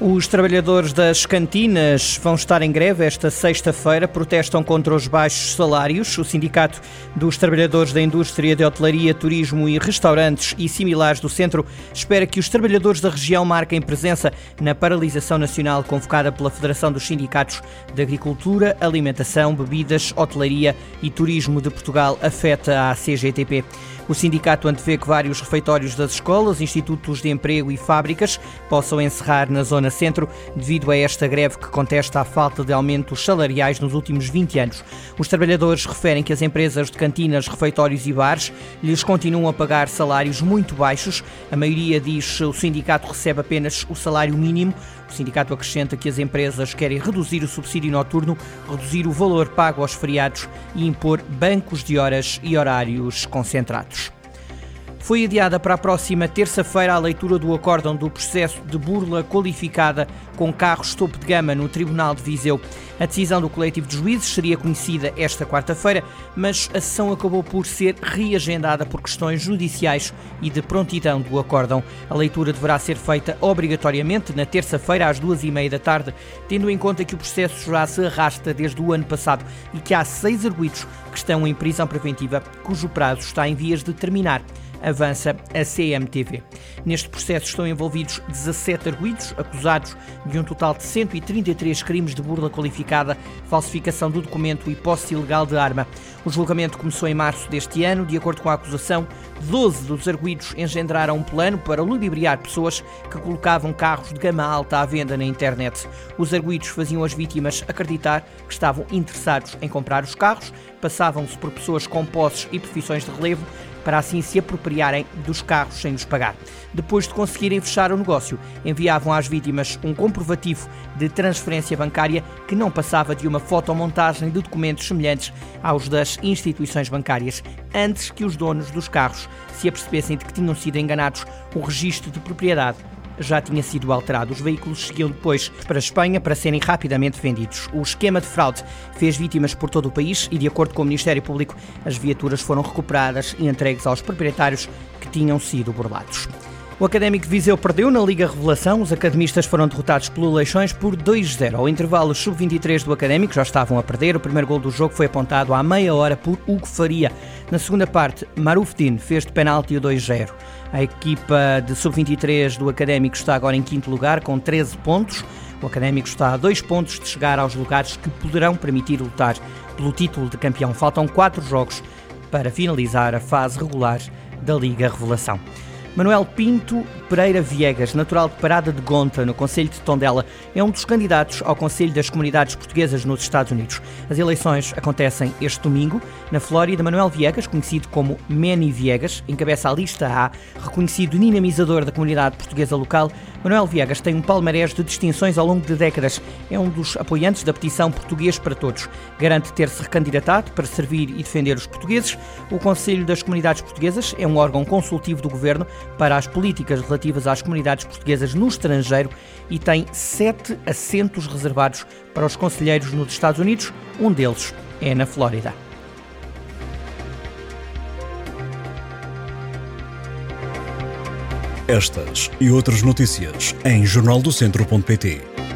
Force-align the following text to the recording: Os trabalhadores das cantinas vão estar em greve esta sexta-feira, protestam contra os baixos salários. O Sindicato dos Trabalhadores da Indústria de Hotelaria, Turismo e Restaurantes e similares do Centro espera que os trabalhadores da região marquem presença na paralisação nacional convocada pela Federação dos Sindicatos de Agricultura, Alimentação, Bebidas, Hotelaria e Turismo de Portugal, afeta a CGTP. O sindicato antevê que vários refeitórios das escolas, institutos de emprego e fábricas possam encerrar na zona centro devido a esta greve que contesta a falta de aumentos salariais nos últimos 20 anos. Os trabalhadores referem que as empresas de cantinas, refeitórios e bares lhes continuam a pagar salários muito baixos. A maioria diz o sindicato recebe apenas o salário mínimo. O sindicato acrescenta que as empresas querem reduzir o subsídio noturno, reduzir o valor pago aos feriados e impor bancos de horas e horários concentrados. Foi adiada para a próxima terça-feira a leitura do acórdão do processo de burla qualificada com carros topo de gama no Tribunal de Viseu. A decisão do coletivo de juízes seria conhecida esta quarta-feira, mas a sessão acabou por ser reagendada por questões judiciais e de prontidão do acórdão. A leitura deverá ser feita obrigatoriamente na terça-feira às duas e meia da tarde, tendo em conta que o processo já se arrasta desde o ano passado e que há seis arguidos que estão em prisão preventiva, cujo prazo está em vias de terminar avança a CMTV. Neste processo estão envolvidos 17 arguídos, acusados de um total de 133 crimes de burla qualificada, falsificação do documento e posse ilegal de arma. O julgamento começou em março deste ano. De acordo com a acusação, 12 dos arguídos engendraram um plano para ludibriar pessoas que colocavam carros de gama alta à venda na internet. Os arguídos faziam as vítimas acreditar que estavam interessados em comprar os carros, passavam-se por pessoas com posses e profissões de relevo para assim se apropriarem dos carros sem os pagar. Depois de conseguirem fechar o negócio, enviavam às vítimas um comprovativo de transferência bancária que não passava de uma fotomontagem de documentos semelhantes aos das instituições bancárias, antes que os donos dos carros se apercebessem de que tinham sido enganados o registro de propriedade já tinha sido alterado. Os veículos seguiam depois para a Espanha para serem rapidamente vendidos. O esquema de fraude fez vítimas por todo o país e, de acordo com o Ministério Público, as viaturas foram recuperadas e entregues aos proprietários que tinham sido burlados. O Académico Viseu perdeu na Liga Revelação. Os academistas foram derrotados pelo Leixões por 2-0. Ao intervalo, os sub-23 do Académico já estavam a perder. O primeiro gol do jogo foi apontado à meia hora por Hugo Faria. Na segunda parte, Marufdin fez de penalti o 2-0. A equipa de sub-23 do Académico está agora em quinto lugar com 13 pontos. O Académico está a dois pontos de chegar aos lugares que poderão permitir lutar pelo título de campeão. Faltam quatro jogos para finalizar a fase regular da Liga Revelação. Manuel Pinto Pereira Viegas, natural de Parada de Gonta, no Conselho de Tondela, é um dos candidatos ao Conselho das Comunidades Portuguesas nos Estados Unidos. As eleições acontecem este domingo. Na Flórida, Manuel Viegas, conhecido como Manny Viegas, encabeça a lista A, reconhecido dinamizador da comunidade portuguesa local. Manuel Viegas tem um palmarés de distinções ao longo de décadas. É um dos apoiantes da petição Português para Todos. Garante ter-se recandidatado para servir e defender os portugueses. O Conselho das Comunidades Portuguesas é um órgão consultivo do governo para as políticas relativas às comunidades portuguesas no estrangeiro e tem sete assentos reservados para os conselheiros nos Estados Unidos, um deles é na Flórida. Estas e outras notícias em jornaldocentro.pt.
Os 0.00 0.28
trabalhadores 0.28 0.92
das 0.92 1.26
cantinas 1.26 2.20
vão 2.22 2.36
estar 2.36 2.62
em 2.62 2.70
greve 2.70 3.04
esta 3.04 3.32
sexta-feira, 3.32 4.06
protestam 4.06 4.62
contra 4.62 4.94
os 4.94 5.08
baixos 5.08 5.56
salários. 5.56 6.16
O 6.16 6.24
Sindicato 6.24 6.80
dos 7.16 7.36
Trabalhadores 7.36 7.92
da 7.92 8.00
Indústria 8.00 8.54
de 8.54 8.64
Hotelaria, 8.64 9.12
Turismo 9.12 9.68
e 9.68 9.76
Restaurantes 9.76 10.54
e 10.56 10.68
similares 10.68 11.18
do 11.18 11.28
Centro 11.28 11.66
espera 11.92 12.28
que 12.28 12.38
os 12.38 12.48
trabalhadores 12.48 13.00
da 13.00 13.10
região 13.10 13.44
marquem 13.44 13.82
presença 13.82 14.32
na 14.60 14.72
paralisação 14.72 15.36
nacional 15.36 15.82
convocada 15.82 16.30
pela 16.30 16.48
Federação 16.48 16.92
dos 16.92 17.04
Sindicatos 17.04 17.60
de 17.92 18.00
Agricultura, 18.00 18.76
Alimentação, 18.80 19.52
Bebidas, 19.52 20.14
Hotelaria 20.14 20.76
e 21.02 21.10
Turismo 21.10 21.60
de 21.60 21.70
Portugal, 21.70 22.16
afeta 22.22 22.88
a 22.88 22.94
CGTP. 22.94 23.64
O 24.08 24.14
sindicato 24.14 24.68
antevê 24.68 24.96
que 24.96 25.06
vários 25.06 25.38
refeitórios 25.38 25.94
das 25.94 26.12
escolas, 26.12 26.62
institutos 26.62 27.20
de 27.20 27.28
emprego 27.28 27.70
e 27.70 27.76
fábricas 27.76 28.40
possam 28.68 29.02
encerrar 29.02 29.50
na 29.50 29.62
zona 29.62 29.87
centro 29.90 30.28
devido 30.54 30.90
a 30.90 30.96
esta 30.96 31.26
greve 31.26 31.58
que 31.58 31.68
contesta 31.68 32.20
a 32.20 32.24
falta 32.24 32.64
de 32.64 32.72
aumentos 32.72 33.24
salariais 33.24 33.80
nos 33.80 33.94
últimos 33.94 34.28
20 34.28 34.58
anos. 34.58 34.84
Os 35.18 35.28
trabalhadores 35.28 35.84
referem 35.86 36.22
que 36.22 36.32
as 36.32 36.42
empresas 36.42 36.90
de 36.90 36.98
cantinas, 36.98 37.48
refeitórios 37.48 38.06
e 38.06 38.12
bares 38.12 38.52
lhes 38.82 39.02
continuam 39.02 39.48
a 39.48 39.52
pagar 39.52 39.88
salários 39.88 40.40
muito 40.40 40.74
baixos. 40.74 41.22
A 41.50 41.56
maioria 41.56 42.00
diz 42.00 42.40
o 42.40 42.52
sindicato 42.52 43.08
recebe 43.08 43.40
apenas 43.40 43.86
o 43.88 43.94
salário 43.94 44.36
mínimo. 44.36 44.74
O 45.08 45.12
sindicato 45.12 45.54
acrescenta 45.54 45.96
que 45.96 46.08
as 46.08 46.18
empresas 46.18 46.74
querem 46.74 46.98
reduzir 46.98 47.42
o 47.42 47.48
subsídio 47.48 47.90
noturno, 47.90 48.36
reduzir 48.68 49.06
o 49.06 49.12
valor 49.12 49.48
pago 49.48 49.82
aos 49.82 49.94
feriados 49.94 50.48
e 50.74 50.86
impor 50.86 51.22
bancos 51.22 51.82
de 51.82 51.98
horas 51.98 52.40
e 52.42 52.56
horários 52.56 53.24
concentrados. 53.24 54.17
Foi 55.08 55.24
adiada 55.24 55.58
para 55.58 55.72
a 55.72 55.78
próxima 55.78 56.28
terça-feira 56.28 56.92
a 56.92 56.98
leitura 56.98 57.38
do 57.38 57.54
acórdão 57.54 57.96
do 57.96 58.10
processo 58.10 58.60
de 58.60 58.76
burla 58.76 59.24
qualificada 59.24 60.06
com 60.36 60.52
carros 60.52 60.94
topo 60.94 61.16
de 61.18 61.26
gama 61.26 61.54
no 61.54 61.66
Tribunal 61.66 62.14
de 62.14 62.22
Viseu. 62.22 62.60
A 63.00 63.06
decisão 63.06 63.40
do 63.40 63.48
coletivo 63.48 63.86
de 63.86 63.96
juízes 63.96 64.28
seria 64.34 64.58
conhecida 64.58 65.14
esta 65.16 65.46
quarta-feira, 65.46 66.04
mas 66.36 66.68
a 66.74 66.80
sessão 66.80 67.10
acabou 67.10 67.42
por 67.42 67.64
ser 67.64 67.96
reagendada 68.02 68.84
por 68.84 69.00
questões 69.00 69.40
judiciais 69.40 70.12
e 70.42 70.50
de 70.50 70.60
prontidão 70.60 71.22
do 71.22 71.38
acórdão. 71.38 71.82
A 72.10 72.14
leitura 72.14 72.52
deverá 72.52 72.78
ser 72.78 72.98
feita 72.98 73.38
obrigatoriamente 73.40 74.36
na 74.36 74.44
terça-feira 74.44 75.08
às 75.08 75.18
duas 75.18 75.42
e 75.42 75.50
meia 75.50 75.70
da 75.70 75.78
tarde, 75.78 76.14
tendo 76.50 76.68
em 76.68 76.76
conta 76.76 77.02
que 77.02 77.14
o 77.14 77.18
processo 77.18 77.70
já 77.70 77.86
se 77.86 78.04
arrasta 78.04 78.52
desde 78.52 78.82
o 78.82 78.92
ano 78.92 79.04
passado 79.04 79.42
e 79.72 79.78
que 79.78 79.94
há 79.94 80.04
seis 80.04 80.44
arguidos 80.44 80.86
que 81.10 81.16
estão 81.16 81.46
em 81.46 81.54
prisão 81.54 81.86
preventiva, 81.86 82.42
cujo 82.62 82.90
prazo 82.90 83.22
está 83.22 83.48
em 83.48 83.54
vias 83.54 83.82
de 83.82 83.94
terminar 83.94 84.42
avança 84.82 85.36
a 85.54 85.64
CMTV. 85.64 86.42
Neste 86.84 87.08
processo 87.08 87.46
estão 87.46 87.66
envolvidos 87.66 88.20
17 88.28 88.88
arguídos, 88.88 89.34
acusados 89.36 89.96
de 90.26 90.38
um 90.38 90.44
total 90.44 90.74
de 90.74 90.82
133 90.82 91.82
crimes 91.82 92.14
de 92.14 92.22
burla 92.22 92.50
qualificada, 92.50 93.16
falsificação 93.48 94.10
do 94.10 94.22
documento 94.22 94.70
e 94.70 94.74
posse 94.74 95.14
ilegal 95.14 95.46
de 95.46 95.56
arma. 95.56 95.86
O 96.24 96.30
julgamento 96.30 96.78
começou 96.78 97.08
em 97.08 97.14
março 97.14 97.48
deste 97.48 97.84
ano. 97.84 98.04
De 98.04 98.16
acordo 98.16 98.42
com 98.42 98.50
a 98.50 98.54
acusação, 98.54 99.06
12 99.42 99.86
dos 99.86 100.06
arguídos 100.08 100.54
engendraram 100.56 101.16
um 101.16 101.22
plano 101.22 101.58
para 101.58 101.82
ludibriar 101.82 102.38
pessoas 102.38 102.82
que 103.10 103.18
colocavam 103.18 103.72
carros 103.72 104.12
de 104.12 104.18
gama 104.18 104.42
alta 104.42 104.80
à 104.80 104.84
venda 104.84 105.16
na 105.16 105.24
internet. 105.24 105.88
Os 106.18 106.34
arguídos 106.34 106.68
faziam 106.68 107.04
as 107.04 107.14
vítimas 107.14 107.64
acreditar 107.66 108.22
que 108.46 108.52
estavam 108.52 108.84
interessados 108.90 109.56
em 109.62 109.68
comprar 109.68 110.04
os 110.04 110.14
carros, 110.14 110.52
passavam-se 110.80 111.36
por 111.38 111.50
pessoas 111.50 111.86
com 111.86 112.04
posses 112.04 112.48
e 112.52 112.58
profissões 112.58 113.04
de 113.04 113.10
relevo 113.10 113.46
para 113.88 113.96
assim 113.96 114.20
se 114.20 114.38
apropriarem 114.38 115.06
dos 115.24 115.40
carros 115.40 115.76
sem 115.76 115.94
os 115.94 116.04
pagar. 116.04 116.36
Depois 116.74 117.08
de 117.08 117.14
conseguirem 117.14 117.58
fechar 117.58 117.90
o 117.90 117.96
negócio, 117.96 118.38
enviavam 118.62 119.10
às 119.14 119.26
vítimas 119.26 119.78
um 119.82 119.94
comprovativo 119.94 120.68
de 120.96 121.08
transferência 121.08 121.74
bancária 121.74 122.22
que 122.46 122.54
não 122.54 122.70
passava 122.70 123.16
de 123.16 123.26
uma 123.26 123.40
fotomontagem 123.40 124.28
de 124.28 124.42
documentos 124.42 124.86
semelhantes 124.86 125.32
aos 125.62 125.88
das 125.88 126.18
instituições 126.22 126.90
bancárias, 126.90 127.42
antes 127.74 128.10
que 128.10 128.26
os 128.26 128.36
donos 128.36 128.70
dos 128.70 128.88
carros 128.88 129.26
se 129.54 129.70
apercebessem 129.70 130.18
de 130.18 130.26
que 130.26 130.34
tinham 130.34 130.54
sido 130.54 130.76
enganados 130.76 131.24
o 131.54 131.60
registro 131.60 132.10
de 132.10 132.20
propriedade 132.20 132.76
já 133.20 133.40
tinha 133.40 133.62
sido 133.62 133.92
alterado. 133.92 134.32
Os 134.32 134.40
veículos 134.40 134.86
seguiam 134.86 135.08
depois 135.08 135.48
para 135.66 135.78
a 135.78 135.78
Espanha 135.78 136.20
para 136.20 136.34
serem 136.34 136.60
rapidamente 136.60 137.20
vendidos. 137.20 137.68
O 137.72 137.82
esquema 137.82 138.20
de 138.20 138.26
fraude 138.26 138.64
fez 138.96 139.16
vítimas 139.16 139.54
por 139.54 139.70
todo 139.70 139.86
o 139.86 139.92
país 139.92 140.28
e, 140.30 140.38
de 140.38 140.46
acordo 140.46 140.74
com 140.74 140.82
o 140.82 140.84
Ministério 140.84 141.22
Público, 141.22 141.56
as 141.84 141.96
viaturas 141.96 142.40
foram 142.40 142.62
recuperadas 142.62 143.34
e 143.38 143.46
entregues 143.46 143.86
aos 143.86 144.00
proprietários 144.00 144.68
que 145.00 145.08
tinham 145.08 145.38
sido 145.38 145.72
burlados. 145.72 146.28
O 146.80 146.84
Académico 146.84 147.26
Viseu 147.26 147.58
perdeu 147.58 147.90
na 147.90 147.98
Liga 147.98 148.28
Revelação. 148.28 148.80
Os 148.80 148.92
academistas 148.92 149.44
foram 149.44 149.66
derrotados 149.66 150.08
pelo 150.08 150.32
Leixões 150.32 150.72
por 150.72 150.94
2-0. 150.94 151.56
Ao 151.56 151.68
intervalo, 151.68 152.12
os 152.12 152.18
sub-23 152.18 152.84
do 152.84 152.92
Académico 152.92 153.34
já 153.34 153.42
estavam 153.42 153.80
a 153.80 153.82
perder. 153.82 154.14
O 154.14 154.20
primeiro 154.20 154.46
gol 154.46 154.60
do 154.60 154.70
jogo 154.70 154.94
foi 154.94 155.06
apontado 155.06 155.52
à 155.52 155.60
meia 155.60 155.92
hora 155.92 156.16
por 156.16 156.38
Hugo 156.46 156.68
Faria. 156.68 157.10
Na 157.50 157.58
segunda 157.58 157.84
parte, 157.84 158.24
Marufdin 158.36 158.96
fez 158.96 159.26
de 159.26 159.32
penalti 159.32 159.76
o 159.76 159.80
2-0. 159.80 160.28
A 160.72 160.80
equipa 160.80 161.60
de 161.66 161.74
sub-23 161.74 162.56
do 162.56 162.68
Académico 162.68 163.16
está 163.16 163.34
agora 163.34 163.56
em 163.56 163.62
quinto 163.62 163.90
lugar 163.90 164.20
com 164.20 164.38
13 164.38 164.78
pontos. 164.78 165.24
O 165.60 165.66
Académico 165.66 166.06
está 166.06 166.34
a 166.34 166.36
dois 166.36 166.62
pontos 166.62 167.00
de 167.00 167.08
chegar 167.08 167.40
aos 167.40 167.56
lugares 167.56 167.96
que 167.96 168.08
poderão 168.08 168.54
permitir 168.54 169.00
lutar 169.00 169.34
pelo 169.76 169.90
título 169.90 170.28
de 170.28 170.38
campeão. 170.38 170.72
Faltam 170.72 171.08
quatro 171.08 171.42
jogos 171.42 171.82
para 172.30 172.52
finalizar 172.52 173.16
a 173.16 173.20
fase 173.20 173.58
regular 173.58 173.98
da 174.42 174.54
Liga 174.54 174.88
Revelação. 174.88 175.40
Manuel 175.96 176.24
Pinto 176.24 176.84
Pereira 177.08 177.40
Viegas, 177.40 177.94
natural 177.94 178.28
de 178.28 178.34
Parada 178.34 178.70
de 178.70 178.82
Gonta, 178.82 179.24
no 179.24 179.32
Conselho 179.32 179.70
de 179.70 179.80
Tondela, 179.80 180.26
é 180.54 180.62
um 180.62 180.68
dos 180.68 180.84
candidatos 180.84 181.42
ao 181.42 181.56
Conselho 181.56 181.90
das 181.90 182.10
Comunidades 182.10 182.54
Portuguesas 182.54 183.02
nos 183.06 183.22
Estados 183.22 183.50
Unidos. 183.50 183.80
As 184.10 184.18
eleições 184.18 184.74
acontecem 184.76 185.32
este 185.40 185.58
domingo. 185.60 186.02
Na 186.30 186.38
Flórida, 186.38 186.82
Manuel 186.82 187.08
Viegas, 187.08 187.46
conhecido 187.46 187.88
como 187.88 188.18
Manny 188.28 188.70
Viegas, 188.70 189.24
encabeça 189.26 189.70
a 189.70 189.74
lista 189.74 190.06
A, 190.06 190.30
reconhecido 190.62 191.18
dinamizador 191.18 191.82
da 191.86 191.92
comunidade 191.92 192.36
portuguesa 192.36 192.76
local. 192.76 193.10
Manuel 193.42 193.66
Viegas 193.66 194.02
tem 194.02 194.14
um 194.14 194.20
palmarés 194.20 194.74
de 194.74 194.84
distinções 194.84 195.38
ao 195.38 195.46
longo 195.46 195.64
de 195.64 195.76
décadas. 195.76 196.20
É 196.50 196.58
um 196.58 196.68
dos 196.68 196.94
apoiantes 196.98 197.42
da 197.42 197.54
petição 197.54 197.90
Português 197.90 198.38
para 198.38 198.54
Todos. 198.54 198.86
Garante 199.18 199.50
ter-se 199.54 199.82
recandidatado 199.82 200.50
para 200.52 200.66
servir 200.66 201.08
e 201.08 201.22
defender 201.22 201.56
os 201.56 201.66
portugueses. 201.66 202.18
O 202.50 202.58
Conselho 202.58 203.06
das 203.06 203.22
Comunidades 203.22 203.62
Portuguesas 203.62 204.14
é 204.18 204.26
um 204.26 204.36
órgão 204.36 204.62
consultivo 204.62 205.22
do 205.22 205.30
governo 205.30 205.66
para 205.96 206.16
as 206.16 206.26
políticas 206.26 206.82
relativas 206.98 207.26
às 207.26 207.40
comunidades 207.40 207.84
portuguesas 207.84 208.34
no 208.34 208.48
estrangeiro 208.48 209.08
e 209.48 209.58
tem 209.58 209.86
sete 209.92 210.58
assentos 210.66 211.26
reservados 211.26 211.86
para 212.12 212.26
os 212.26 212.36
conselheiros 212.36 212.92
nos 212.92 213.12
Estados 213.12 213.40
Unidos, 213.40 213.72
um 214.00 214.12
deles 214.12 214.52
é 214.80 214.94
na 214.94 215.06
Flórida. 215.06 215.54
Estas 221.66 222.30
e 222.40 222.50
outras 222.50 222.82
notícias 222.82 223.54
em 223.64 223.84
jornaldocentro.pt. 223.84 225.47